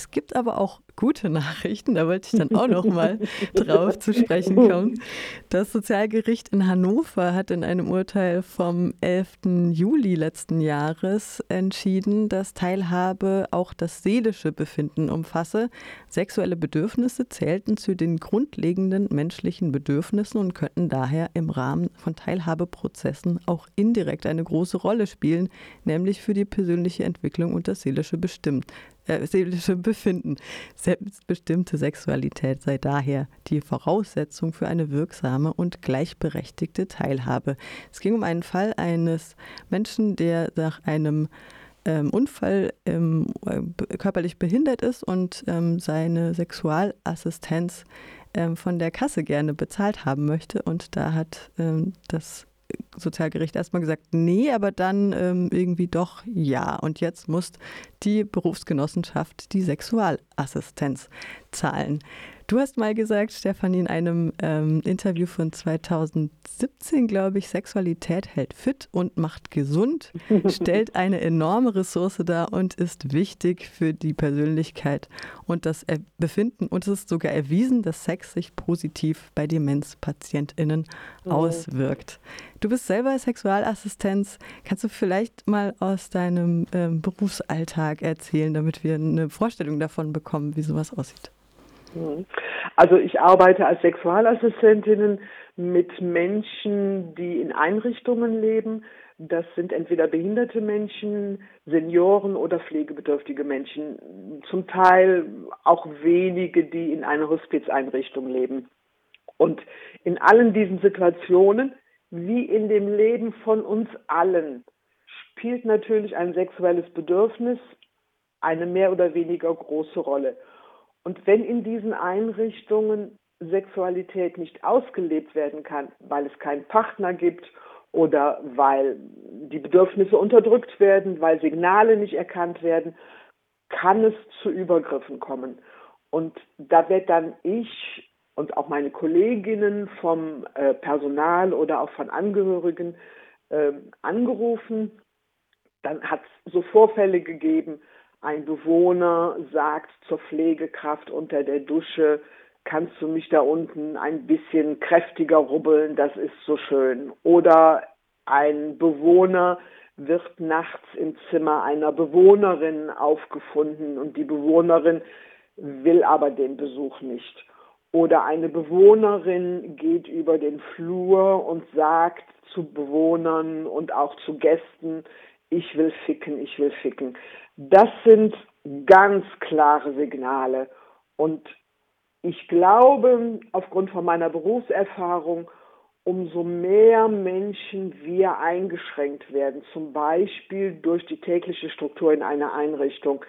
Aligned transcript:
Es 0.00 0.10
gibt 0.10 0.34
aber 0.34 0.56
auch 0.56 0.80
gute 0.96 1.28
Nachrichten, 1.28 1.94
da 1.94 2.06
wollte 2.06 2.30
ich 2.32 2.38
dann 2.38 2.56
auch 2.56 2.68
noch 2.68 2.86
mal 2.86 3.18
drauf 3.54 3.98
zu 3.98 4.14
sprechen 4.14 4.56
kommen. 4.56 4.98
Das 5.50 5.72
Sozialgericht 5.72 6.48
in 6.48 6.66
Hannover 6.66 7.34
hat 7.34 7.50
in 7.50 7.64
einem 7.64 7.90
Urteil 7.90 8.40
vom 8.40 8.94
11. 9.02 9.72
Juli 9.72 10.14
letzten 10.14 10.62
Jahres 10.62 11.44
entschieden, 11.50 12.30
dass 12.30 12.54
Teilhabe 12.54 13.46
auch 13.50 13.74
das 13.74 14.02
seelische 14.02 14.52
Befinden 14.52 15.10
umfasse. 15.10 15.68
Sexuelle 16.08 16.56
Bedürfnisse 16.56 17.28
zählten 17.28 17.76
zu 17.76 17.94
den 17.94 18.16
grundlegenden 18.16 19.08
menschlichen 19.10 19.72
Bedürfnissen 19.72 20.40
und 20.40 20.54
könnten 20.54 20.88
daher 20.88 21.28
im 21.34 21.50
Rahmen 21.50 21.90
von 21.92 22.16
Teilhabeprozessen 22.16 23.38
auch 23.44 23.68
indirekt 23.76 24.24
eine 24.24 24.44
große 24.44 24.78
Rolle 24.78 25.06
spielen, 25.06 25.50
nämlich 25.84 26.22
für 26.22 26.32
die 26.32 26.46
persönliche 26.46 27.04
Entwicklung 27.04 27.52
und 27.52 27.68
das 27.68 27.82
seelische 27.82 28.16
Bestimmen 28.16 28.64
äh, 29.10 29.26
seelische 29.26 29.76
Befinden. 29.76 30.36
Selbstbestimmte 30.76 31.76
Sexualität 31.76 32.62
sei 32.62 32.78
daher 32.78 33.28
die 33.48 33.60
Voraussetzung 33.60 34.52
für 34.52 34.68
eine 34.68 34.90
wirksame 34.90 35.52
und 35.52 35.82
gleichberechtigte 35.82 36.86
Teilhabe. 36.86 37.56
Es 37.92 38.00
ging 38.00 38.14
um 38.14 38.22
einen 38.22 38.42
Fall 38.42 38.72
eines 38.76 39.34
Menschen, 39.68 40.14
der 40.16 40.52
nach 40.54 40.82
einem 40.84 41.28
ähm, 41.84 42.10
Unfall 42.10 42.72
ähm, 42.86 43.32
körperlich 43.98 44.38
behindert 44.38 44.82
ist 44.82 45.02
und 45.02 45.44
ähm, 45.46 45.80
seine 45.80 46.34
Sexualassistenz 46.34 47.84
ähm, 48.34 48.56
von 48.56 48.78
der 48.78 48.90
Kasse 48.90 49.24
gerne 49.24 49.54
bezahlt 49.54 50.04
haben 50.04 50.26
möchte. 50.26 50.62
Und 50.62 50.96
da 50.96 51.14
hat 51.14 51.50
ähm, 51.58 51.94
das 52.08 52.46
Sozialgericht 52.96 53.56
erstmal 53.56 53.80
gesagt, 53.80 54.08
nee, 54.12 54.50
aber 54.50 54.72
dann 54.72 55.12
ähm, 55.12 55.48
irgendwie 55.52 55.86
doch 55.86 56.22
ja. 56.26 56.76
Und 56.76 57.00
jetzt 57.00 57.28
muss 57.28 57.52
die 58.02 58.24
Berufsgenossenschaft 58.24 59.52
die 59.52 59.62
Sexualassistenz 59.62 61.08
zahlen. 61.50 62.00
Du 62.50 62.58
hast 62.58 62.76
mal 62.76 62.96
gesagt, 62.96 63.30
Stefanie, 63.30 63.78
in 63.78 63.86
einem 63.86 64.32
ähm, 64.42 64.80
Interview 64.80 65.26
von 65.26 65.52
2017, 65.52 67.06
glaube 67.06 67.38
ich, 67.38 67.48
Sexualität 67.48 68.26
hält 68.26 68.54
fit 68.54 68.88
und 68.90 69.16
macht 69.16 69.52
gesund, 69.52 70.12
stellt 70.48 70.96
eine 70.96 71.20
enorme 71.20 71.76
Ressource 71.76 72.20
dar 72.24 72.52
und 72.52 72.74
ist 72.74 73.12
wichtig 73.12 73.68
für 73.68 73.94
die 73.94 74.14
Persönlichkeit 74.14 75.08
und 75.46 75.64
das 75.64 75.86
Befinden. 76.18 76.66
Und 76.66 76.88
es 76.88 77.02
ist 77.02 77.08
sogar 77.08 77.30
erwiesen, 77.30 77.82
dass 77.82 78.02
Sex 78.02 78.32
sich 78.32 78.56
positiv 78.56 79.30
bei 79.36 79.46
DemenzpatientInnen 79.46 80.86
oh. 81.26 81.30
auswirkt. 81.30 82.18
Du 82.58 82.68
bist 82.68 82.88
selber 82.88 83.16
Sexualassistenz. 83.16 84.40
Kannst 84.64 84.82
du 84.82 84.88
vielleicht 84.88 85.46
mal 85.46 85.76
aus 85.78 86.10
deinem 86.10 86.66
ähm, 86.72 87.00
Berufsalltag 87.00 88.02
erzählen, 88.02 88.52
damit 88.52 88.82
wir 88.82 88.96
eine 88.96 89.30
Vorstellung 89.30 89.78
davon 89.78 90.12
bekommen, 90.12 90.56
wie 90.56 90.62
sowas 90.62 90.92
aussieht? 90.92 91.30
Mhm. 91.94 92.26
Also 92.76 92.96
ich 92.96 93.20
arbeite 93.20 93.66
als 93.66 93.80
Sexualassistentin 93.82 95.20
mit 95.56 96.00
Menschen, 96.00 97.14
die 97.14 97.40
in 97.40 97.52
Einrichtungen 97.52 98.40
leben. 98.40 98.84
Das 99.18 99.44
sind 99.54 99.72
entweder 99.72 100.06
behinderte 100.06 100.60
Menschen, 100.60 101.42
Senioren 101.66 102.36
oder 102.36 102.60
pflegebedürftige 102.60 103.44
Menschen. 103.44 104.42
Zum 104.48 104.66
Teil 104.66 105.26
auch 105.64 105.86
wenige, 106.02 106.64
die 106.64 106.92
in 106.92 107.04
einer 107.04 107.28
Hospizeinrichtung 107.28 108.28
leben. 108.28 108.68
Und 109.36 109.60
in 110.04 110.18
allen 110.18 110.52
diesen 110.54 110.80
Situationen, 110.80 111.74
wie 112.10 112.44
in 112.44 112.68
dem 112.68 112.94
Leben 112.96 113.32
von 113.44 113.62
uns 113.62 113.88
allen, 114.06 114.64
spielt 115.32 115.64
natürlich 115.64 116.16
ein 116.16 116.34
sexuelles 116.34 116.88
Bedürfnis 116.90 117.58
eine 118.40 118.66
mehr 118.66 118.90
oder 118.90 119.14
weniger 119.14 119.54
große 119.54 120.00
Rolle. 120.00 120.36
Und 121.04 121.26
wenn 121.26 121.44
in 121.44 121.64
diesen 121.64 121.92
Einrichtungen 121.92 123.18
Sexualität 123.40 124.36
nicht 124.36 124.62
ausgelebt 124.62 125.34
werden 125.34 125.62
kann, 125.62 125.90
weil 126.00 126.26
es 126.26 126.38
keinen 126.38 126.64
Partner 126.64 127.14
gibt 127.14 127.50
oder 127.92 128.40
weil 128.44 128.96
die 129.50 129.58
Bedürfnisse 129.58 130.16
unterdrückt 130.16 130.78
werden, 130.78 131.20
weil 131.20 131.40
Signale 131.40 131.96
nicht 131.96 132.14
erkannt 132.14 132.62
werden, 132.62 132.94
kann 133.70 134.04
es 134.04 134.14
zu 134.42 134.50
Übergriffen 134.50 135.20
kommen. 135.20 135.58
Und 136.10 136.38
da 136.58 136.88
wird 136.88 137.08
dann 137.08 137.34
ich 137.42 138.10
und 138.34 138.56
auch 138.56 138.68
meine 138.68 138.90
Kolleginnen 138.90 139.88
vom 140.00 140.46
äh, 140.54 140.74
Personal 140.74 141.52
oder 141.52 141.80
auch 141.80 141.90
von 141.90 142.10
Angehörigen 142.10 142.96
äh, 143.48 143.72
angerufen. 144.02 145.00
Dann 145.82 146.02
hat 146.02 146.20
es 146.44 146.52
so 146.52 146.62
Vorfälle 146.62 147.20
gegeben, 147.20 147.80
ein 148.20 148.44
Bewohner 148.44 149.36
sagt 149.52 149.90
zur 150.08 150.18
Pflegekraft 150.18 151.10
unter 151.10 151.42
der 151.42 151.60
Dusche, 151.60 152.20
kannst 152.64 152.92
du 153.00 153.08
mich 153.08 153.28
da 153.30 153.40
unten 153.40 153.96
ein 153.96 154.26
bisschen 154.26 154.80
kräftiger 154.80 155.38
rubbeln, 155.38 155.96
das 155.96 156.14
ist 156.16 156.34
so 156.44 156.56
schön. 156.56 157.12
Oder 157.22 157.82
ein 158.26 158.78
Bewohner 158.78 159.58
wird 159.96 160.38
nachts 160.38 160.86
im 160.94 161.16
Zimmer 161.30 161.62
einer 161.62 161.92
Bewohnerin 161.92 162.90
aufgefunden 162.90 163.98
und 163.98 164.16
die 164.16 164.24
Bewohnerin 164.24 165.02
will 165.56 166.02
aber 166.04 166.30
den 166.30 166.56
Besuch 166.56 167.00
nicht. 167.00 167.46
Oder 167.92 168.24
eine 168.24 168.48
Bewohnerin 168.48 169.76
geht 169.76 170.06
über 170.06 170.38
den 170.38 170.60
Flur 170.74 171.44
und 171.44 171.64
sagt 171.74 172.24
zu 172.54 172.64
Bewohnern 172.64 173.66
und 173.66 173.92
auch 173.92 174.14
zu 174.24 174.38
Gästen, 174.38 175.04
ich 175.50 175.76
will 175.76 175.92
ficken, 176.06 176.40
ich 176.40 176.58
will 176.58 176.72
ficken. 176.82 177.16
Das 177.56 177.88
sind 178.04 178.34
ganz 178.86 179.24
klare 179.40 179.92
Signale. 179.94 180.68
Und 181.16 181.46
ich 182.22 182.48
glaube, 182.48 183.40
aufgrund 183.52 183.90
von 183.90 184.04
meiner 184.04 184.30
Berufserfahrung, 184.30 185.50
umso 186.04 186.44
mehr 186.44 187.08
Menschen 187.08 187.94
wir 188.02 188.38
eingeschränkt 188.38 189.32
werden, 189.32 189.62
zum 189.72 189.92
Beispiel 189.92 190.72
durch 190.80 191.04
die 191.06 191.20
tägliche 191.20 191.70
Struktur 191.70 192.12
in 192.12 192.22
einer 192.22 192.54
Einrichtung. 192.54 193.24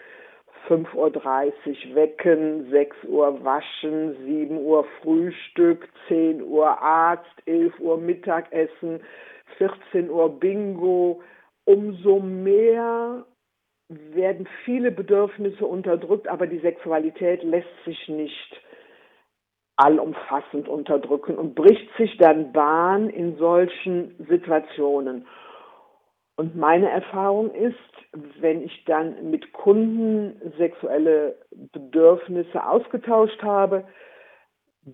5.30 0.68 0.94
Uhr 0.96 1.96
wecken, 1.96 2.70
6 2.70 2.96
Uhr 3.08 3.44
waschen, 3.44 4.16
7 4.26 4.58
Uhr 4.58 4.86
Frühstück, 5.02 5.90
10 6.08 6.44
Uhr 6.44 6.80
Arzt, 6.82 7.32
11 7.46 7.80
Uhr 7.80 7.98
Mittagessen, 7.98 9.02
14 9.58 10.10
Uhr 10.10 10.30
Bingo, 10.40 11.22
umso 11.66 12.20
mehr 12.20 13.26
werden 13.90 14.48
viele 14.64 14.92
Bedürfnisse 14.92 15.66
unterdrückt, 15.66 16.28
aber 16.28 16.48
die 16.48 16.60
Sexualität 16.60 17.44
lässt 17.44 17.68
sich 17.86 18.08
nicht 18.08 18.62
allumfassend 19.76 20.68
unterdrücken 20.68 21.36
und 21.36 21.56
bricht 21.56 21.90
sich 21.98 22.18
dann 22.18 22.54
Bahn 22.54 23.10
in 23.10 23.38
solchen 23.38 24.16
Situationen. 24.30 25.28
Und 26.38 26.56
meine 26.56 26.90
Erfahrung 26.90 27.52
ist, 27.54 27.76
wenn 28.40 28.64
ich 28.64 28.84
dann 28.86 29.30
mit 29.30 29.54
Kunden 29.54 30.54
sexuelle 30.58 31.36
Bedürfnisse 31.72 32.66
ausgetauscht 32.66 33.42
habe, 33.44 33.86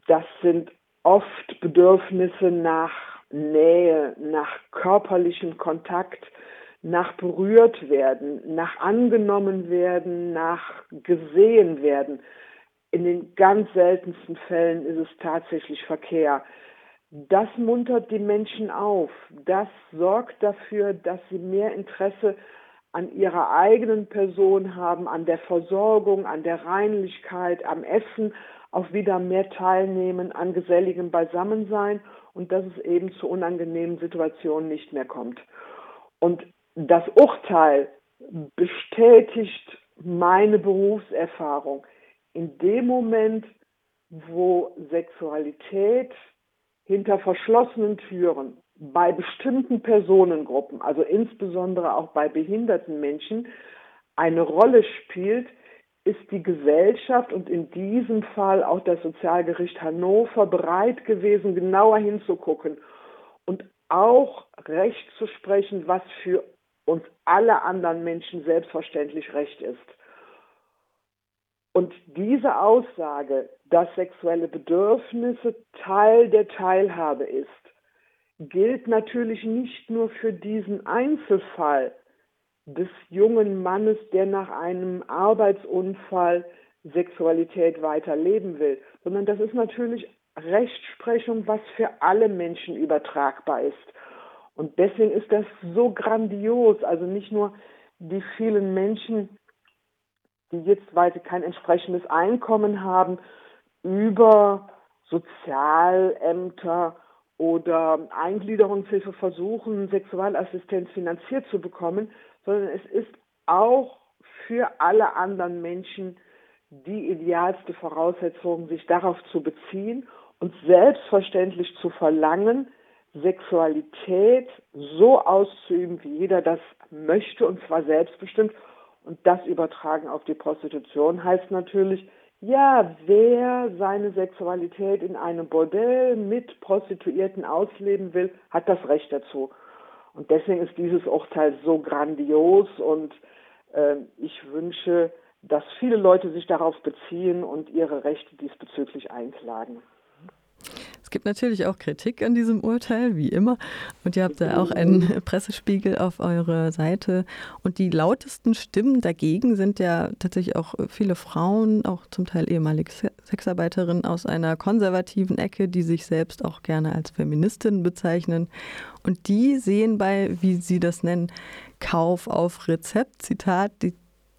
das 0.08 0.24
sind 0.42 0.72
oft 1.04 1.60
Bedürfnisse 1.62 2.52
nach 2.52 2.92
Nähe, 3.30 4.16
nach 4.20 4.50
körperlichem 4.72 5.58
Kontakt, 5.58 6.26
nach 6.88 7.14
berührt 7.14 7.90
werden, 7.90 8.56
nach 8.56 8.80
angenommen 8.80 9.70
werden, 9.70 10.32
nach 10.32 10.84
gesehen 11.04 11.82
werden. 11.82 12.20
In 12.92 13.04
den 13.04 13.36
ganz 13.36 13.72
seltensten 13.74 14.38
Fällen 14.48 14.86
ist 14.86 14.98
es 14.98 15.18
tatsächlich 15.20 15.84
Verkehr. 15.84 16.44
Das 17.12 17.50
muntert 17.58 18.10
die 18.10 18.20
Menschen 18.20 18.72
auf. 18.72 19.10
Das 19.46 19.68
sorgt 19.92 20.42
dafür, 20.42 20.94
dass 20.94 21.20
sie 21.30 21.40
mehr 21.40 21.74
Interesse 21.74 22.36
an 22.94 23.14
ihrer 23.14 23.52
eigenen 23.52 24.08
Person 24.08 24.76
haben, 24.76 25.10
an 25.10 25.26
der 25.26 25.40
Versorgung, 25.40 26.26
an 26.26 26.44
der 26.44 26.66
Reinlichkeit, 26.66 27.66
am 27.66 27.84
Essen, 27.84 28.34
auch 28.72 28.94
wieder 28.94 29.20
mehr 29.20 29.50
teilnehmen 29.50 30.32
an 30.32 30.54
geselligem 30.54 31.12
Beisammensein 31.12 32.02
und 32.34 32.52
dass 32.52 32.66
es 32.66 32.84
eben 32.86 33.12
zu 33.14 33.28
unangenehmen 33.28 33.98
Situationen 34.00 34.70
nicht 34.70 34.94
mehr 34.94 35.06
kommt. 35.06 35.40
Und 36.20 36.46
das 36.78 37.04
Urteil 37.16 37.90
bestätigt 38.56 39.78
meine 40.04 40.60
Berufserfahrung. 40.60 41.86
In 42.34 42.56
dem 42.60 42.86
Moment, 42.86 43.46
wo 44.10 44.76
Sexualität 44.92 46.12
hinter 46.86 47.18
verschlossenen 47.20 47.98
Türen 47.98 48.58
bei 48.76 49.12
bestimmten 49.12 49.82
Personengruppen, 49.82 50.82
also 50.84 51.02
insbesondere 51.02 51.96
auch 51.96 52.10
bei 52.10 52.30
behinderten 52.30 53.00
Menschen, 53.00 53.48
eine 54.16 54.42
Rolle 54.42 54.84
spielt, 54.84 55.48
ist 56.04 56.32
die 56.32 56.44
Gesellschaft 56.44 57.34
und 57.34 57.50
in 57.50 57.72
diesem 57.72 58.22
Fall 58.36 58.64
auch 58.64 58.82
das 58.82 59.02
Sozialgericht 59.02 59.82
Hannover 59.82 60.46
bereit 60.46 61.06
gewesen, 61.06 61.56
genauer 61.56 61.98
hinzugucken 61.98 62.78
und 63.46 63.66
auch 63.90 64.46
Recht 64.68 65.12
zu 65.18 65.26
sprechen, 65.28 65.88
was 65.88 66.02
für 66.22 66.44
uns 66.88 67.04
alle 67.26 67.62
anderen 67.64 68.04
Menschen 68.04 68.44
selbstverständlich 68.46 69.34
recht 69.34 69.62
ist. 69.62 69.78
Und 71.74 71.94
diese 72.08 72.60
Aussage, 72.60 73.50
dass 73.66 73.94
sexuelle 73.96 74.48
Bedürfnisse 74.48 75.56
Teil 75.84 76.30
der 76.30 76.48
Teilhabe 76.48 77.26
ist, 77.26 77.48
gilt 78.40 78.88
natürlich 78.88 79.44
nicht 79.44 79.90
nur 79.90 80.10
für 80.10 80.32
diesen 80.34 80.88
Einzelfall 80.88 81.94
des 82.66 82.90
jungen 83.10 83.62
Mannes, 83.62 83.98
der 84.12 84.26
nach 84.26 84.50
einem 84.50 85.04
Arbeitsunfall 85.08 86.46
Sexualität 86.84 87.82
weiterleben 87.82 88.60
will, 88.60 88.82
sondern 89.04 89.26
das 89.26 89.40
ist 89.40 89.54
natürlich 89.54 90.08
Rechtsprechung, 90.38 91.48
was 91.48 91.62
für 91.76 91.90
alle 92.02 92.30
Menschen 92.30 92.76
übertragbar 92.78 93.62
ist. 93.62 93.94
Und 94.58 94.78
deswegen 94.80 95.12
ist 95.12 95.32
das 95.32 95.46
so 95.76 95.92
grandios, 95.92 96.84
also 96.84 97.06
nicht 97.06 97.32
nur 97.32 97.54
die 98.00 98.24
vielen 98.36 98.74
Menschen, 98.74 99.30
die 100.52 100.58
jetzt, 100.62 100.84
weil 100.94 101.14
sie 101.14 101.20
kein 101.20 101.44
entsprechendes 101.44 102.06
Einkommen 102.08 102.84
haben, 102.84 103.20
über 103.84 104.70
Sozialämter 105.10 106.96
oder 107.38 108.00
Eingliederungshilfe 108.10 109.14
versuchen, 109.14 109.90
Sexualassistenz 109.90 110.90
finanziert 110.90 111.46
zu 111.52 111.62
bekommen, 111.62 112.12
sondern 112.44 112.70
es 112.70 112.86
ist 112.92 113.14
auch 113.46 114.00
für 114.48 114.82
alle 114.82 115.16
anderen 115.16 115.62
Menschen 115.62 116.18
die 116.72 117.12
idealste 117.12 117.74
Voraussetzung, 117.76 118.68
sich 118.70 118.86
darauf 118.88 119.18
zu 119.32 119.42
beziehen 119.42 120.08
und 120.40 120.54
selbstverständlich 120.66 121.74
zu 121.80 121.92
verlangen, 121.92 122.68
Sexualität 123.22 124.50
so 124.74 125.20
auszuüben, 125.20 126.04
wie 126.04 126.18
jeder 126.18 126.42
das 126.42 126.60
möchte, 126.90 127.48
und 127.48 127.60
zwar 127.68 127.84
selbstbestimmt. 127.84 128.54
Und 129.04 129.20
das 129.24 129.46
übertragen 129.46 130.08
auf 130.08 130.24
die 130.26 130.34
Prostitution 130.34 131.24
heißt 131.24 131.50
natürlich, 131.52 132.10
ja, 132.40 132.96
wer 133.06 133.72
seine 133.80 134.12
Sexualität 134.12 135.02
in 135.02 135.16
einem 135.16 135.48
Bordell 135.48 136.16
mit 136.16 136.60
Prostituierten 136.62 137.46
ausleben 137.46 138.14
will, 138.14 138.32
hat 138.52 138.70
das 138.70 138.78
Recht 138.88 139.12
dazu. 139.12 139.50
Und 140.14 140.30
deswegen 140.30 140.62
ist 140.62 140.78
dieses 140.78 141.06
Urteil 141.08 141.58
so 141.64 141.80
grandios 141.80 142.68
und 142.80 143.14
äh, 143.74 143.96
ich 144.18 144.52
wünsche, 144.52 145.12
dass 145.42 145.64
viele 145.80 145.96
Leute 145.96 146.32
sich 146.32 146.46
darauf 146.48 146.76
beziehen 146.82 147.44
und 147.44 147.70
ihre 147.70 148.04
Rechte 148.04 148.36
diesbezüglich 148.36 149.12
einklagen. 149.12 149.82
Es 151.08 151.12
gibt 151.12 151.24
natürlich 151.24 151.66
auch 151.68 151.80
Kritik 151.80 152.22
an 152.22 152.36
diesem 152.36 152.60
Urteil, 152.60 153.16
wie 153.16 153.30
immer. 153.30 153.58
Und 154.04 154.18
ihr 154.18 154.26
habt 154.26 154.42
da 154.42 154.58
auch 154.58 154.72
einen 154.72 155.22
Pressespiegel 155.24 155.98
auf 155.98 156.20
eurer 156.20 156.74
Seite. 156.74 157.24
Und 157.64 157.78
die 157.78 157.90
lautesten 157.90 158.54
Stimmen 158.54 159.00
dagegen 159.00 159.56
sind 159.56 159.80
ja 159.80 160.10
tatsächlich 160.20 160.58
auch 160.58 160.76
viele 160.90 161.16
Frauen, 161.16 161.86
auch 161.86 162.08
zum 162.12 162.26
Teil 162.26 162.52
ehemalige 162.52 162.92
Sexarbeiterinnen 163.24 164.04
aus 164.04 164.26
einer 164.26 164.58
konservativen 164.58 165.38
Ecke, 165.38 165.70
die 165.70 165.82
sich 165.82 166.06
selbst 166.06 166.44
auch 166.44 166.62
gerne 166.62 166.94
als 166.94 167.12
Feministin 167.12 167.84
bezeichnen. 167.84 168.50
Und 169.04 169.30
die 169.30 169.60
sehen 169.60 169.98
bei, 169.98 170.36
wie 170.42 170.56
sie 170.56 170.82
das 170.82 171.04
nennen, 171.04 171.32
Kauf 171.80 172.28
auf 172.28 172.68
Rezept, 172.68 173.22
Zitat, 173.22 173.72
die 173.82 173.94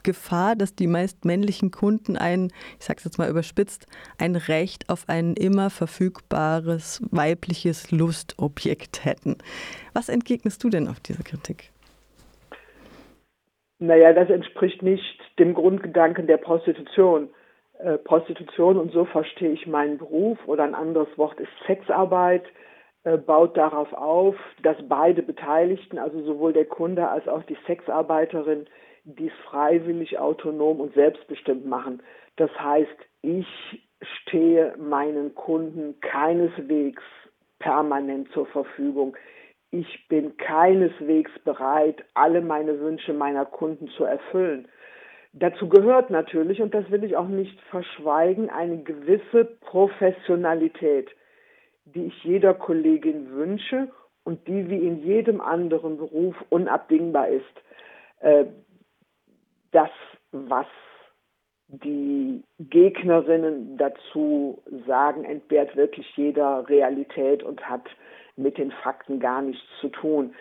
Gefahr, 0.08 0.56
dass 0.56 0.74
die 0.74 0.86
meist 0.86 1.26
männlichen 1.26 1.70
Kunden 1.70 2.16
ein, 2.16 2.48
ich 2.78 2.86
sage 2.86 2.96
es 2.96 3.04
jetzt 3.04 3.18
mal 3.18 3.28
überspitzt, 3.28 3.86
ein 4.18 4.36
Recht 4.36 4.88
auf 4.88 5.04
ein 5.06 5.34
immer 5.34 5.68
verfügbares 5.68 7.02
weibliches 7.10 7.90
Lustobjekt 7.90 9.04
hätten. 9.04 9.36
Was 9.92 10.08
entgegnest 10.08 10.64
du 10.64 10.70
denn 10.70 10.88
auf 10.88 10.98
diese 11.00 11.22
Kritik? 11.22 11.70
Naja, 13.80 14.14
das 14.14 14.30
entspricht 14.30 14.82
nicht 14.82 15.20
dem 15.38 15.52
Grundgedanken 15.52 16.26
der 16.26 16.38
Prostitution. 16.38 17.28
Äh, 17.78 17.98
Prostitution, 17.98 18.78
und 18.78 18.90
so 18.92 19.04
verstehe 19.04 19.52
ich 19.52 19.66
meinen 19.66 19.98
Beruf, 19.98 20.38
oder 20.46 20.64
ein 20.64 20.74
anderes 20.74 21.08
Wort 21.18 21.38
ist 21.38 21.52
Sexarbeit, 21.66 22.44
äh, 23.04 23.18
baut 23.18 23.58
darauf 23.58 23.92
auf, 23.92 24.36
dass 24.62 24.78
beide 24.88 25.22
Beteiligten, 25.22 25.98
also 25.98 26.22
sowohl 26.24 26.54
der 26.54 26.64
Kunde 26.64 27.08
als 27.08 27.28
auch 27.28 27.42
die 27.42 27.58
Sexarbeiterin, 27.66 28.66
dies 29.16 29.32
freiwillig, 29.48 30.18
autonom 30.18 30.80
und 30.80 30.94
selbstbestimmt 30.94 31.66
machen. 31.66 32.02
Das 32.36 32.50
heißt, 32.58 32.96
ich 33.22 33.46
stehe 34.00 34.74
meinen 34.78 35.34
Kunden 35.34 35.98
keineswegs 36.00 37.02
permanent 37.58 38.30
zur 38.32 38.46
Verfügung. 38.46 39.16
Ich 39.70 40.08
bin 40.08 40.36
keineswegs 40.36 41.32
bereit, 41.44 42.04
alle 42.14 42.40
meine 42.40 42.80
Wünsche 42.80 43.12
meiner 43.12 43.44
Kunden 43.44 43.88
zu 43.88 44.04
erfüllen. 44.04 44.68
Dazu 45.32 45.68
gehört 45.68 46.10
natürlich, 46.10 46.62
und 46.62 46.74
das 46.74 46.90
will 46.90 47.04
ich 47.04 47.16
auch 47.16 47.28
nicht 47.28 47.60
verschweigen, 47.70 48.48
eine 48.50 48.82
gewisse 48.82 49.44
Professionalität, 49.60 51.10
die 51.84 52.06
ich 52.06 52.24
jeder 52.24 52.54
Kollegin 52.54 53.32
wünsche 53.32 53.88
und 54.24 54.46
die 54.48 54.68
wie 54.70 54.86
in 54.86 55.02
jedem 55.02 55.40
anderen 55.40 55.98
Beruf 55.98 56.34
unabdingbar 56.50 57.28
ist. 57.28 57.44
Das, 59.72 59.90
was 60.32 60.66
die 61.68 62.42
Gegnerinnen 62.58 63.76
dazu 63.76 64.62
sagen, 64.86 65.24
entbehrt 65.24 65.76
wirklich 65.76 66.06
jeder 66.16 66.66
Realität 66.68 67.42
und 67.42 67.68
hat 67.68 67.84
mit 68.36 68.56
den 68.56 68.70
Fakten 68.70 69.20
gar 69.20 69.42
nichts 69.42 69.62
zu 69.80 69.88
tun. 69.88 70.34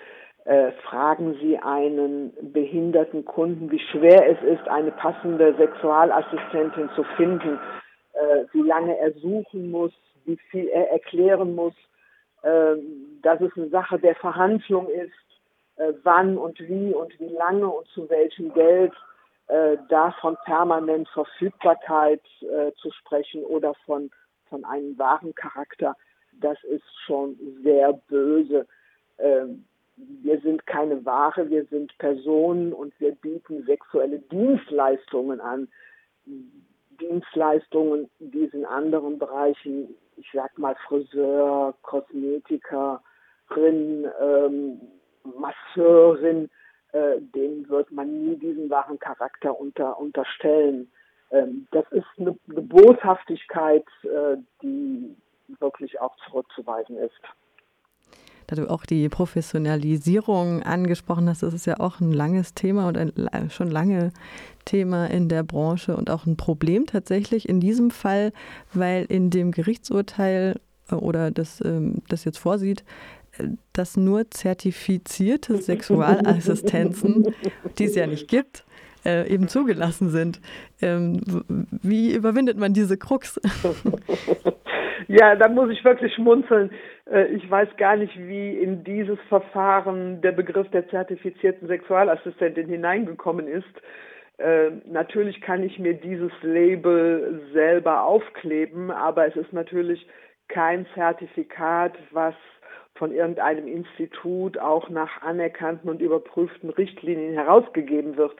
Äh, 0.46 0.72
fragen 0.84 1.36
Sie 1.42 1.58
einen 1.58 2.32
behinderten 2.54 3.26
Kunden, 3.26 3.70
wie 3.70 3.82
schwer 3.92 4.30
es 4.30 4.42
ist, 4.44 4.66
eine 4.70 4.92
passende 4.92 5.54
Sexualassistentin 5.58 6.90
zu 6.96 7.04
finden, 7.18 7.60
äh, 8.14 8.46
wie 8.54 8.62
lange 8.62 8.98
er 8.98 9.12
suchen 9.14 9.70
muss, 9.72 9.92
wie 10.24 10.38
viel 10.50 10.68
er 10.70 10.90
erklären 10.92 11.54
muss, 11.54 11.74
äh, 12.44 12.76
dass 13.22 13.42
es 13.42 13.52
eine 13.58 13.68
Sache 13.68 14.00
der 14.00 14.16
Verhandlung 14.16 14.88
ist, 14.88 15.12
äh, 15.76 15.92
wann 16.04 16.38
und 16.38 16.58
wie 16.62 16.94
und 16.94 17.20
wie 17.20 17.36
lange 17.36 17.68
und 17.68 17.88
zu 17.88 18.10
welchem 18.10 18.54
Geld 18.54 18.94
äh, 19.48 19.78
da 19.90 20.12
von 20.20 20.38
permanent 20.46 21.08
Verfügbarkeit 21.10 22.22
äh, 22.42 22.72
zu 22.82 22.92
sprechen 22.92 23.44
oder 23.44 23.74
von, 23.86 24.10
von 24.50 24.66
einem 24.66 24.98
wahren 24.98 25.34
Charakter, 25.36 25.96
das 26.34 26.62
ist 26.64 26.84
schon 27.06 27.38
sehr 27.64 27.94
böse. 27.94 28.68
Ähm, 29.18 29.66
wir 29.96 30.40
sind 30.42 30.68
keine 30.68 31.04
Ware, 31.06 31.50
wir 31.50 31.66
sind 31.66 31.98
Personen 31.98 32.72
und 32.72 32.94
wir 33.00 33.16
bieten 33.16 33.64
sexuelle 33.66 34.20
Dienstleistungen 34.20 35.42
an. 35.42 35.68
Dienstleistungen, 37.00 38.10
die 38.20 38.46
es 38.46 38.54
in 38.54 38.66
anderen 38.66 39.18
Bereichen, 39.18 39.96
ich 40.18 40.30
sag 40.34 40.58
mal 40.58 40.76
Friseur, 40.88 41.74
Kosmetikerin, 41.82 44.08
ähm, 44.22 44.82
Masseurin, 45.24 46.50
äh, 46.94 47.20
dem 47.36 47.68
wird 47.70 47.92
man 47.92 48.26
nie 48.26 48.36
diesen 48.38 48.70
wahren 48.70 49.00
Charakter 49.00 49.60
unter, 49.60 50.00
unterstellen. 50.00 50.90
Ähm, 51.32 51.68
das 51.72 51.86
ist 51.92 52.06
eine, 52.18 52.38
eine 52.50 52.62
Boshaftigkeit, 52.62 53.86
äh, 54.04 54.38
die 54.62 55.16
wirklich 55.60 56.00
auch 56.00 56.16
zurückzuweisen 56.26 56.98
ist. 56.98 57.22
Da 58.48 58.56
du 58.56 58.70
auch 58.70 58.86
die 58.86 59.10
Professionalisierung 59.10 60.64
angesprochen 60.64 61.28
hast, 61.28 61.44
das 61.44 61.54
ist 61.54 61.66
ja 61.66 61.82
auch 61.82 62.00
ein 62.00 62.14
langes 62.14 62.54
Thema 62.54 62.88
und 62.88 62.98
ein 62.98 63.50
schon 63.50 63.70
lange 63.70 64.14
Thema 64.64 65.08
in 65.08 65.28
der 65.28 65.44
Branche 65.44 65.98
und 65.98 66.10
auch 66.10 66.26
ein 66.26 66.38
Problem 66.38 66.86
tatsächlich 66.86 67.50
in 67.50 67.60
diesem 67.60 67.92
Fall, 67.92 68.32
weil 68.74 69.04
in 69.04 69.30
dem 69.32 69.52
Gerichtsurteil 69.52 70.62
äh, 70.90 70.96
oder 70.96 71.30
das, 71.30 71.64
ähm, 71.64 72.02
das 72.08 72.24
jetzt 72.24 72.38
vorsieht, 72.38 72.86
dass 73.74 73.98
nur 73.98 74.30
zertifizierte 74.30 75.58
Sexualassistenzen, 75.58 77.34
die 77.78 77.86
es 77.86 77.96
ja 77.96 78.08
nicht 78.08 78.28
gibt, 78.28 78.66
äh, 79.06 79.28
eben 79.32 79.48
zugelassen 79.48 80.10
sind. 80.10 80.42
Ähm, 80.82 81.22
wie 81.82 82.14
überwindet 82.14 82.58
man 82.58 82.74
diese 82.74 82.98
Krux? 82.98 83.40
Ja, 85.08 85.36
da 85.36 85.48
muss 85.48 85.70
ich 85.70 85.84
wirklich 85.86 86.14
schmunzeln. 86.14 86.72
Äh, 87.10 87.28
ich 87.28 87.50
weiß 87.50 87.70
gar 87.78 87.96
nicht, 87.96 88.18
wie 88.18 88.58
in 88.58 88.84
dieses 88.84 89.20
Verfahren 89.30 90.22
der 90.22 90.34
Begriff 90.34 90.70
der 90.72 90.88
zertifizierten 90.90 91.68
Sexualassistentin 91.68 92.68
hineingekommen 92.68 93.48
ist. 93.48 93.64
Äh, 94.38 94.72
natürlich 94.86 95.40
kann 95.42 95.64
ich 95.64 95.80
mir 95.80 95.94
dieses 95.94 96.32
Label 96.42 97.42
selber 97.54 98.04
aufkleben, 98.04 98.92
aber 98.92 99.28
es 99.28 99.36
ist 99.36 99.54
natürlich 99.54 100.06
kein 100.50 100.86
Zertifikat, 100.94 101.94
was 102.12 102.36
von 102.98 103.12
irgendeinem 103.12 103.68
Institut 103.68 104.58
auch 104.58 104.90
nach 104.90 105.22
anerkannten 105.22 105.90
und 105.90 106.02
überprüften 106.02 106.70
Richtlinien 106.70 107.34
herausgegeben 107.34 108.18
wird. 108.18 108.36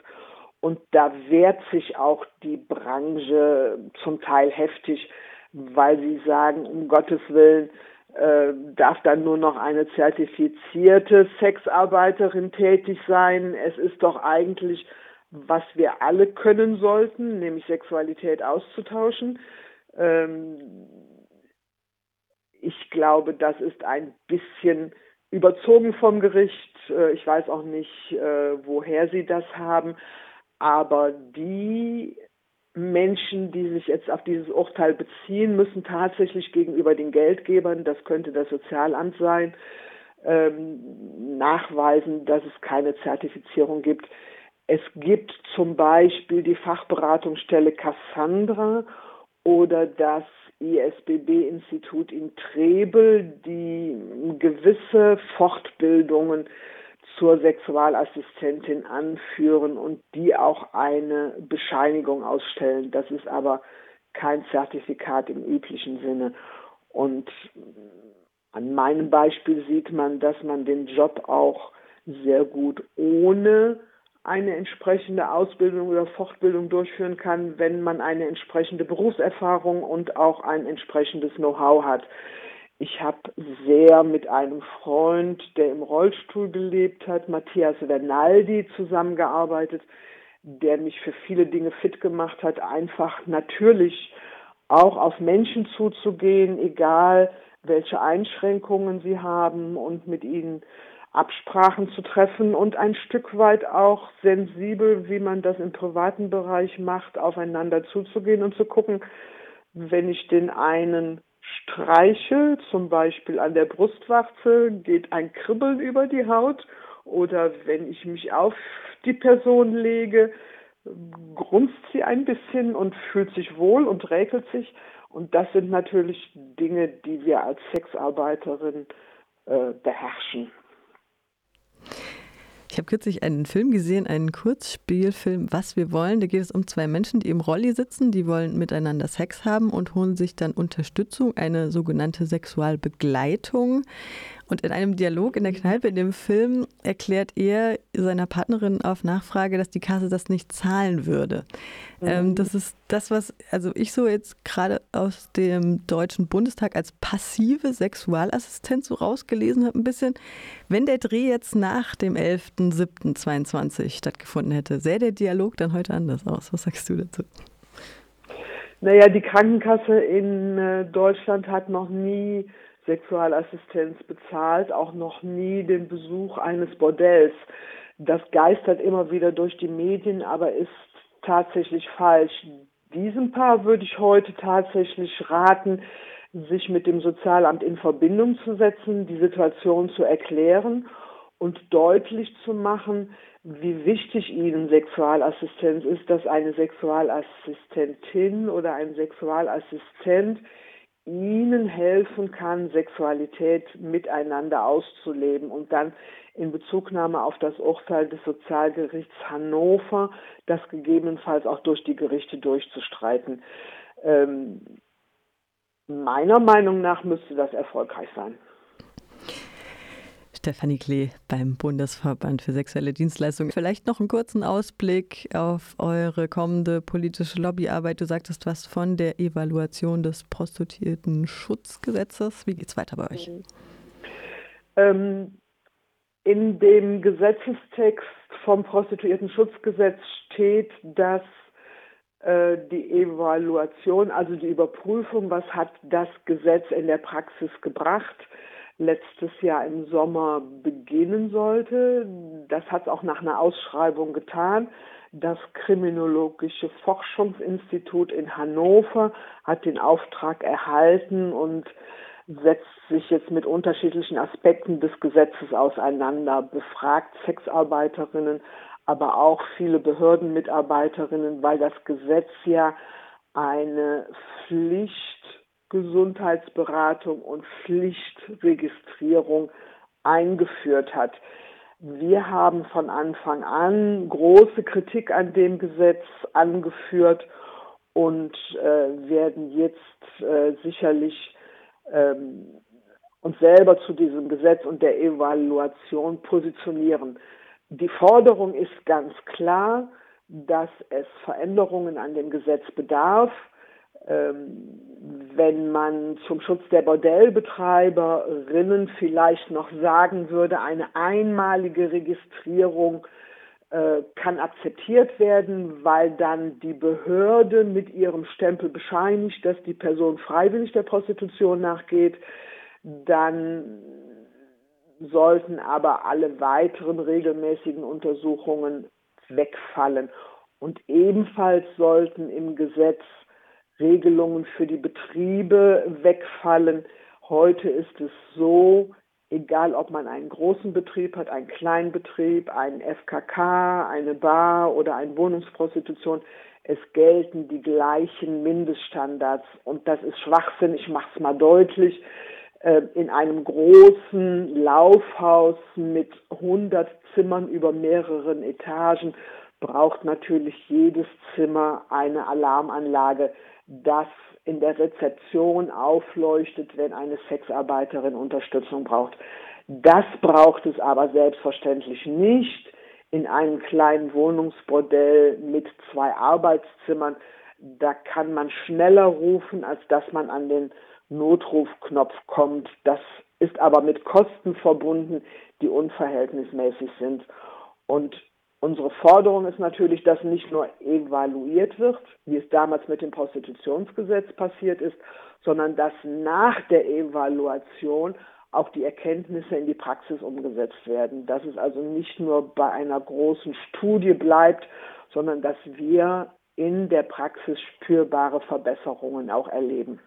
Und 0.60 0.80
da 0.92 1.12
wehrt 1.30 1.60
sich 1.72 1.98
auch 1.98 2.26
die 2.44 2.58
Branche 2.58 3.78
zum 4.04 4.22
Teil 4.22 4.50
heftig, 4.50 5.10
weil 5.54 6.00
sie 6.00 6.22
sagen, 6.26 6.66
um 6.66 6.88
Gottes 6.88 7.22
Willen, 7.30 7.70
äh, 8.16 8.54
darf 8.76 8.98
dann 9.04 9.24
nur 9.24 9.38
noch 9.38 9.56
eine 9.56 9.88
zertifizierte 9.90 11.30
Sexarbeiterin 11.40 12.52
tätig 12.52 13.00
sein. 13.08 13.54
Es 13.54 13.78
ist 13.78 14.02
doch 14.02 14.24
eigentlich 14.24 14.88
was 15.32 15.64
wir 15.76 16.02
alle 16.02 16.28
können 16.28 16.80
sollten, 16.80 17.40
nämlich 17.40 17.66
Sexualität 17.66 18.42
auszutauschen. 18.42 19.40
Ähm, 19.98 20.58
ich 22.62 22.90
glaube, 22.90 23.34
das 23.34 23.60
ist 23.62 23.84
ein 23.84 24.14
bisschen 24.28 24.94
überzogen 25.32 25.94
vom 25.94 26.20
Gericht. 26.20 26.76
Äh, 26.90 27.14
ich 27.14 27.26
weiß 27.26 27.50
auch 27.50 27.64
nicht, 27.64 28.12
äh, 28.12 28.66
woher 28.66 29.10
sie 29.10 29.26
das 29.26 29.44
haben. 29.56 29.96
Aber 30.60 31.12
die 31.12 32.18
Menschen, 32.74 33.52
die 33.52 33.70
sich 33.70 33.88
jetzt 33.88 34.10
auf 34.10 34.24
dieses 34.24 34.50
Urteil 34.50 34.94
beziehen, 34.94 35.56
müssen 35.56 35.84
tatsächlich 35.84 36.52
gegenüber 36.52 36.96
den 36.96 37.12
Geldgebern, 37.12 37.84
das 37.84 38.02
könnte 38.04 38.32
das 38.32 38.50
Sozialamt 38.50 39.18
sein, 39.18 39.54
ähm, 40.24 41.38
nachweisen, 41.38 42.26
dass 42.26 42.44
es 42.44 42.62
keine 42.62 42.96
Zertifizierung 42.98 43.82
gibt. 43.82 44.08
Es 44.68 44.82
gibt 44.96 45.32
zum 45.56 45.76
Beispiel 45.76 46.44
die 46.44 46.56
Fachberatungsstelle 46.56 47.72
Cassandra 47.72 48.84
oder 49.44 49.86
das 49.86 50.24
ISBB-Institut 50.60 52.12
in 52.12 52.36
Trebel, 52.36 53.34
die 53.46 53.96
gewisse 54.40 55.20
Fortbildungen 55.38 56.46
zur 57.18 57.40
Sexualassistentin 57.40 58.86
anführen 58.86 59.78
und 59.78 60.02
die 60.14 60.36
auch 60.36 60.74
eine 60.74 61.36
Bescheinigung 61.40 62.24
ausstellen. 62.24 62.92
Das 62.92 63.10
ist 63.12 63.28
aber 63.28 63.62
kein 64.14 64.46
Zertifikat 64.52 65.30
im 65.30 65.44
üblichen 65.44 66.00
Sinne. 66.00 66.34
Und 66.90 67.30
an 68.52 68.74
meinem 68.74 69.10
Beispiel 69.10 69.66
sieht 69.68 69.92
man, 69.92 70.20
dass 70.20 70.42
man 70.44 70.66
den 70.66 70.88
Job 70.88 71.28
auch 71.28 71.72
sehr 72.06 72.46
gut 72.46 72.84
ohne 72.96 73.80
eine 74.28 74.56
entsprechende 74.58 75.32
Ausbildung 75.32 75.88
oder 75.88 76.06
Fortbildung 76.06 76.68
durchführen 76.68 77.16
kann, 77.16 77.58
wenn 77.58 77.82
man 77.82 78.02
eine 78.02 78.28
entsprechende 78.28 78.84
Berufserfahrung 78.84 79.84
und 79.84 80.18
auch 80.18 80.42
ein 80.42 80.68
entsprechendes 80.68 81.34
Know-how 81.36 81.86
hat. 81.86 82.06
Ich 82.78 83.02
habe 83.02 83.18
sehr 83.66 84.04
mit 84.04 84.28
einem 84.28 84.62
Freund, 84.82 85.42
der 85.56 85.72
im 85.72 85.82
Rollstuhl 85.82 86.50
gelebt 86.50 87.08
hat, 87.08 87.30
Matthias 87.30 87.78
Vernaldi, 87.78 88.68
zusammengearbeitet, 88.76 89.82
der 90.44 90.78
mich 90.78 91.00
für 91.02 91.14
viele 91.26 91.46
Dinge 91.46 91.72
fit 91.82 92.02
gemacht 92.02 92.44
hat, 92.44 92.60
einfach 92.60 93.26
natürlich 93.28 94.14
auch 94.68 94.98
auf 94.98 95.20
Menschen 95.22 95.68
zuzugehen, 95.78 96.60
egal 96.60 97.32
welche 97.64 98.00
Einschränkungen 98.02 99.00
sie 99.00 99.18
haben 99.18 99.78
und 99.78 100.06
mit 100.06 100.26
ihnen 100.26 100.62
Absprachen 101.12 101.90
zu 101.92 102.02
treffen 102.02 102.54
und 102.54 102.76
ein 102.76 102.96
Stück 102.96 103.38
weit 103.38 103.66
auch 103.66 104.10
sensibel, 104.22 105.10
wie 105.10 105.20
man 105.20 105.42
das 105.42 105.58
im 105.60 105.72
privaten 105.72 106.30
Bereich 106.30 106.78
macht, 106.80 107.18
aufeinander 107.18 107.84
zuzugehen 107.86 108.44
und 108.44 108.56
zu 108.56 108.66
gucken, 108.66 109.02
wenn 109.74 110.10
ich 110.10 110.28
den 110.28 110.50
einen 110.50 111.22
streiche, 111.42 112.58
zum 112.72 112.90
Beispiel 112.90 113.40
an 113.40 113.54
der 113.54 113.66
Brustwarze, 113.66 114.72
geht 114.72 115.12
ein 115.14 115.32
Kribbeln 115.34 115.80
über 115.80 116.08
die 116.08 116.28
Haut 116.28 116.66
oder 117.06 117.52
wenn 117.66 117.90
ich 117.90 118.06
mich 118.06 118.34
auf 118.34 118.54
die 119.06 119.14
Person 119.14 119.74
lege, 119.74 120.32
grunzt 121.36 121.78
sie 121.94 122.04
ein 122.04 122.26
bisschen 122.26 122.76
und 122.76 122.96
fühlt 123.12 123.34
sich 123.34 123.58
wohl 123.58 123.88
und 123.88 124.10
räkelt 124.10 124.46
sich. 124.52 124.74
Und 125.10 125.34
das 125.34 125.52
sind 125.54 125.70
natürlich 125.70 126.32
Dinge, 126.36 126.88
die 126.88 127.26
wir 127.26 127.44
als 127.44 127.60
Sexarbeiterin 127.74 128.86
äh, 129.46 129.74
beherrschen. 129.84 130.52
Ich 132.78 132.80
habe 132.80 132.92
kürzlich 132.92 133.24
einen 133.24 133.48
Film 133.48 133.72
gesehen, 133.72 134.06
einen 134.06 134.32
Kurzspielfilm, 134.32 135.48
Was 135.50 135.76
wir 135.76 135.92
wollen. 135.92 136.20
Da 136.20 136.28
geht 136.28 136.44
es 136.44 136.52
um 136.52 136.68
zwei 136.68 136.86
Menschen, 136.86 137.22
die 137.22 137.30
im 137.30 137.42
Rolli 137.42 137.74
sitzen, 137.74 138.12
die 138.12 138.28
wollen 138.28 138.56
miteinander 138.56 139.08
Sex 139.08 139.46
haben 139.46 139.72
und 139.72 139.96
holen 139.96 140.16
sich 140.16 140.36
dann 140.36 140.52
Unterstützung, 140.52 141.36
eine 141.36 141.72
sogenannte 141.72 142.28
Sexualbegleitung. 142.28 143.82
Und 144.50 144.62
in 144.62 144.72
einem 144.72 144.96
Dialog 144.96 145.36
in 145.36 145.44
der 145.44 145.54
Kneipe 145.54 145.90
in 145.90 145.96
dem 145.96 146.14
Film 146.14 146.68
erklärt 146.82 147.34
er 147.36 147.80
seiner 147.94 148.26
Partnerin 148.26 148.82
auf 148.82 149.04
Nachfrage, 149.04 149.58
dass 149.58 149.70
die 149.70 149.82
Kasse 149.82 150.08
das 150.08 150.30
nicht 150.30 150.54
zahlen 150.54 151.06
würde. 151.06 151.46
Ähm, 152.02 152.30
mhm. 152.30 152.36
das 152.36 152.56
ist 152.56 152.78
das, 152.88 153.12
was 153.12 153.34
also 153.52 153.72
ich 153.76 153.92
so 153.92 154.08
jetzt 154.08 154.46
gerade 154.46 154.82
aus 154.94 155.30
dem 155.34 155.86
Deutschen 155.88 156.28
Bundestag 156.28 156.76
als 156.76 156.94
passive 156.94 157.74
Sexualassistenz 157.74 158.88
so 158.88 158.96
rausgelesen 158.96 159.66
habe, 159.66 159.78
ein 159.78 159.84
bisschen. 159.84 160.14
Wenn 160.70 160.86
der 160.86 161.00
Dreh 161.00 161.28
jetzt 161.28 161.56
nach 161.56 161.96
dem 161.96 162.16
11.07.22 162.16 163.98
stattgefunden 163.98 164.54
hätte, 164.54 164.80
sähe 164.80 165.00
der 165.00 165.12
Dialog 165.12 165.58
dann 165.58 165.74
heute 165.74 165.94
anders 165.94 166.26
aus. 166.26 166.54
Was 166.54 166.64
sagst 166.64 166.90
du 166.90 166.96
dazu? 166.96 167.24
Naja, 168.80 169.10
die 169.10 169.22
Krankenkasse 169.22 170.00
in 170.00 170.58
äh, 170.58 170.86
Deutschland 170.86 171.48
hat 171.48 171.68
noch 171.68 171.90
nie 171.90 172.46
Sexualassistenz 172.88 174.02
bezahlt, 174.04 174.72
auch 174.72 174.94
noch 174.94 175.22
nie 175.22 175.64
den 175.64 175.88
Besuch 175.88 176.40
eines 176.40 176.76
Bordells. 176.78 177.34
Das 178.00 178.22
geistert 178.32 178.82
immer 178.82 179.12
wieder 179.12 179.32
durch 179.32 179.56
die 179.58 179.68
Medien, 179.68 180.24
aber 180.24 180.52
ist 180.52 180.70
tatsächlich 181.22 181.88
falsch. 181.98 182.48
Diesem 182.94 183.32
Paar 183.32 183.66
würde 183.66 183.84
ich 183.84 184.00
heute 184.00 184.34
tatsächlich 184.34 185.12
raten, 185.30 185.84
sich 186.50 186.70
mit 186.70 186.88
dem 186.88 187.02
Sozialamt 187.02 187.64
in 187.64 187.78
Verbindung 187.78 188.38
zu 188.44 188.56
setzen, 188.56 189.08
die 189.08 189.18
Situation 189.18 189.90
zu 189.90 190.04
erklären 190.04 190.88
und 191.38 191.60
deutlich 191.70 192.34
zu 192.46 192.54
machen, 192.54 193.14
wie 193.44 193.86
wichtig 193.86 194.30
ihnen 194.30 194.70
Sexualassistenz 194.70 195.86
ist, 195.86 196.10
dass 196.10 196.26
eine 196.28 196.54
Sexualassistentin 196.54 198.50
oder 198.50 198.74
ein 198.74 198.96
Sexualassistent 198.96 200.40
ihnen 201.08 201.68
helfen 201.68 202.32
kann, 202.32 202.70
Sexualität 202.72 203.64
miteinander 203.80 204.66
auszuleben 204.66 205.50
und 205.50 205.72
dann 205.72 205.94
in 206.34 206.52
Bezugnahme 206.52 207.24
auf 207.24 207.38
das 207.40 207.58
Urteil 207.58 208.08
des 208.10 208.20
Sozialgerichts 208.26 209.14
Hannover, 209.24 210.12
das 210.46 210.60
gegebenenfalls 210.70 211.46
auch 211.46 211.62
durch 211.62 211.84
die 211.86 211.96
Gerichte 211.96 212.38
durchzustreiten. 212.38 213.42
Ähm, 214.04 214.62
meiner 215.88 216.40
Meinung 216.40 216.82
nach 216.82 217.04
müsste 217.04 217.36
das 217.36 217.54
erfolgreich 217.54 218.10
sein. 218.14 218.38
Stefanie 220.48 220.78
Klee 220.78 221.10
beim 221.28 221.58
Bundesverband 221.58 222.42
für 222.42 222.54
sexuelle 222.54 222.94
Dienstleistungen. 222.94 223.52
Vielleicht 223.52 223.86
noch 223.86 224.00
einen 224.00 224.08
kurzen 224.08 224.46
Ausblick 224.46 225.28
auf 225.36 225.76
eure 225.78 226.30
kommende 226.30 226.80
politische 226.80 227.42
Lobbyarbeit. 227.42 228.00
Du 228.00 228.06
sagtest 228.06 228.46
was 228.46 228.66
von 228.66 228.96
der 228.96 229.20
Evaluation 229.20 230.04
des 230.04 230.24
Prostituierten-Schutzgesetzes. 230.24 232.48
Wie 232.48 232.56
geht 232.56 232.70
es 232.70 232.78
weiter 232.78 232.96
bei 232.96 233.12
euch? 233.12 233.30
Ähm, 234.78 235.38
in 236.24 236.60
dem 236.60 237.02
Gesetzestext 237.02 238.08
vom 238.46 238.64
Prostituierten-Schutzgesetz 238.64 240.00
steht, 240.28 240.72
dass 240.82 241.24
äh, 242.20 242.56
die 242.72 242.90
Evaluation, 242.94 244.12
also 244.12 244.38
die 244.38 244.48
Überprüfung, 244.48 245.30
was 245.30 245.44
hat 245.48 245.74
das 245.84 246.08
Gesetz 246.24 246.72
in 246.72 246.88
der 246.88 247.00
Praxis 247.00 247.52
gebracht, 247.60 248.16
letztes 248.78 249.32
Jahr 249.42 249.66
im 249.66 249.86
Sommer 249.88 250.42
beginnen 250.64 251.32
sollte. 251.32 252.08
Das 252.48 252.64
hat 252.72 252.84
es 252.84 252.88
auch 252.88 253.04
nach 253.04 253.22
einer 253.22 253.40
Ausschreibung 253.40 254.14
getan. 254.14 254.68
Das 255.12 255.40
Kriminologische 255.54 256.70
Forschungsinstitut 256.84 258.12
in 258.12 258.36
Hannover 258.38 259.14
hat 259.44 259.66
den 259.66 259.80
Auftrag 259.80 260.44
erhalten 260.44 261.34
und 261.34 261.66
setzt 262.28 262.66
sich 262.90 263.10
jetzt 263.10 263.32
mit 263.32 263.46
unterschiedlichen 263.46 264.18
Aspekten 264.18 264.80
des 264.80 264.92
Gesetzes 265.00 265.54
auseinander, 265.54 266.42
befragt 266.42 267.16
Sexarbeiterinnen, 267.26 268.42
aber 268.86 269.18
auch 269.18 269.42
viele 269.56 269.80
Behördenmitarbeiterinnen, 269.80 271.42
weil 271.42 271.58
das 271.58 271.74
Gesetz 271.86 272.30
ja 272.46 272.76
eine 273.34 274.08
Pflicht 274.48 275.37
Gesundheitsberatung 275.70 277.22
und 277.22 277.46
Pflichtregistrierung 277.64 279.52
eingeführt 280.04 280.96
hat. 280.96 281.14
Wir 281.80 282.28
haben 282.30 282.66
von 282.66 282.90
Anfang 282.90 283.44
an 283.44 284.10
große 284.10 284.64
Kritik 284.64 285.12
an 285.12 285.34
dem 285.34 285.60
Gesetz 285.60 286.04
angeführt 286.34 287.28
und 287.94 288.36
äh, 288.60 289.10
werden 289.10 289.52
jetzt 289.52 290.22
äh, 290.22 290.54
sicherlich 290.64 291.36
ähm, 291.92 292.48
uns 293.22 293.38
selber 293.40 293.78
zu 293.82 293.94
diesem 293.94 294.30
Gesetz 294.30 294.66
und 294.66 294.82
der 294.82 295.00
Evaluation 295.00 296.22
positionieren. 296.22 297.20
Die 297.70 297.90
Forderung 297.90 298.54
ist 298.54 298.86
ganz 298.86 299.14
klar, 299.26 299.90
dass 300.30 300.70
es 300.90 301.06
Veränderungen 301.26 301.98
an 301.98 302.14
dem 302.14 302.30
Gesetz 302.30 302.64
bedarf. 302.76 303.32
Ähm, 304.08 304.88
wenn 305.36 305.72
man 305.72 306.18
zum 306.28 306.42
Schutz 306.42 306.62
der 306.72 306.82
Bordellbetreiberinnen 306.82 308.90
vielleicht 308.98 309.52
noch 309.52 309.70
sagen 309.82 310.30
würde, 310.30 310.60
eine 310.60 310.96
einmalige 310.96 311.92
Registrierung 311.92 313.06
äh, 313.70 314.02
kann 314.16 314.40
akzeptiert 314.40 315.20
werden, 315.20 315.84
weil 315.84 316.12
dann 316.12 316.60
die 316.62 316.74
Behörde 316.74 317.64
mit 317.64 317.94
ihrem 317.94 318.26
Stempel 318.26 318.70
bescheinigt, 318.70 319.46
dass 319.46 319.62
die 319.64 319.74
Person 319.74 320.18
freiwillig 320.18 320.72
der 320.72 320.84
Prostitution 320.84 321.62
nachgeht. 321.62 322.18
Dann 322.84 323.80
sollten 325.00 325.60
aber 325.60 326.06
alle 326.06 326.40
weiteren 326.40 327.00
regelmäßigen 327.00 327.84
Untersuchungen 327.84 328.88
wegfallen. 329.30 330.10
Und 330.60 330.80
ebenfalls 330.88 331.66
sollten 331.78 332.30
im 332.30 332.56
Gesetz 332.56 333.02
Regelungen 333.80 334.46
für 334.58 334.68
die 334.68 334.78
Betriebe 334.78 335.84
wegfallen. 336.02 336.86
Heute 337.30 337.70
ist 337.70 338.00
es 338.00 338.12
so, 338.36 338.92
egal 339.30 339.74
ob 339.74 339.92
man 339.92 340.08
einen 340.08 340.30
großen 340.30 340.74
Betrieb 340.74 341.16
hat, 341.16 341.30
einen 341.30 341.48
kleinen 341.48 341.92
Betrieb, 341.92 342.50
einen 342.50 342.82
FKK, 342.82 343.90
eine 343.90 344.14
Bar 344.14 344.74
oder 344.74 344.96
eine 344.96 345.16
Wohnungsprostitution, 345.18 346.22
es 346.64 346.78
gelten 346.94 347.48
die 347.48 347.62
gleichen 347.62 348.44
Mindeststandards. 348.44 349.46
Und 349.64 349.88
das 349.88 350.02
ist 350.04 350.20
Schwachsinn, 350.20 350.76
ich 350.76 350.88
mache 350.90 351.08
es 351.14 351.22
mal 351.22 351.38
deutlich. 351.38 352.02
Äh, 352.60 352.82
in 352.96 353.10
einem 353.10 353.44
großen 353.44 354.56
Laufhaus 354.56 355.58
mit 355.76 356.12
100 356.30 356.90
Zimmern 357.14 357.48
über 357.50 357.72
mehreren 357.72 358.44
Etagen 358.44 359.14
braucht 359.60 360.04
natürlich 360.04 360.56
jedes 360.68 361.08
Zimmer 361.36 361.86
eine 361.90 362.28
Alarmanlage, 362.28 363.32
das 363.68 364.08
in 364.46 364.60
der 364.60 364.80
Rezeption 364.80 365.70
aufleuchtet, 365.70 366.76
wenn 366.78 366.94
eine 366.94 367.18
Sexarbeiterin 367.28 368.16
Unterstützung 368.16 368.86
braucht. 368.86 369.18
Das 369.68 370.06
braucht 370.22 370.66
es 370.66 370.80
aber 370.80 371.10
selbstverständlich 371.10 372.06
nicht 372.06 372.72
in 373.12 373.28
einem 373.28 373.60
kleinen 373.60 374.14
Wohnungsbordell 374.14 375.38
mit 375.40 375.68
zwei 375.92 376.14
Arbeitszimmern. 376.14 377.18
Da 377.60 377.94
kann 377.94 378.34
man 378.34 378.50
schneller 378.50 379.06
rufen, 379.06 379.64
als 379.64 379.82
dass 379.90 380.10
man 380.14 380.30
an 380.30 380.48
den 380.48 380.72
Notrufknopf 381.10 382.14
kommt. 382.28 382.70
Das 382.86 383.00
ist 383.40 383.60
aber 383.60 383.82
mit 383.82 384.06
Kosten 384.06 384.56
verbunden, 384.56 385.24
die 385.62 385.68
unverhältnismäßig 385.68 386.90
sind. 387.00 387.26
Und 387.88 388.16
Unsere 388.60 388.90
Forderung 388.90 389.46
ist 389.46 389.60
natürlich, 389.60 390.04
dass 390.04 390.24
nicht 390.24 390.52
nur 390.52 390.68
evaluiert 390.80 391.78
wird, 391.80 392.00
wie 392.26 392.38
es 392.38 392.50
damals 392.50 392.88
mit 392.88 393.02
dem 393.02 393.12
Prostitutionsgesetz 393.12 394.34
passiert 394.34 394.82
ist, 394.82 394.98
sondern 395.44 395.76
dass 395.76 395.94
nach 396.04 396.60
der 396.70 396.88
Evaluation 396.90 398.16
auch 398.52 398.70
die 398.70 398.84
Erkenntnisse 398.84 399.56
in 399.56 399.68
die 399.68 399.76
Praxis 399.76 400.22
umgesetzt 400.22 400.88
werden. 400.88 401.28
Dass 401.28 401.44
es 401.44 401.58
also 401.58 401.82
nicht 401.82 402.20
nur 402.20 402.56
bei 402.56 402.72
einer 402.72 403.00
großen 403.00 403.56
Studie 403.70 404.14
bleibt, 404.14 404.68
sondern 405.14 405.42
dass 405.42 405.58
wir 405.66 406.32
in 406.56 406.90
der 406.90 407.04
Praxis 407.04 407.60
spürbare 407.76 408.42
Verbesserungen 408.42 409.30
auch 409.30 409.48
erleben. 409.48 410.00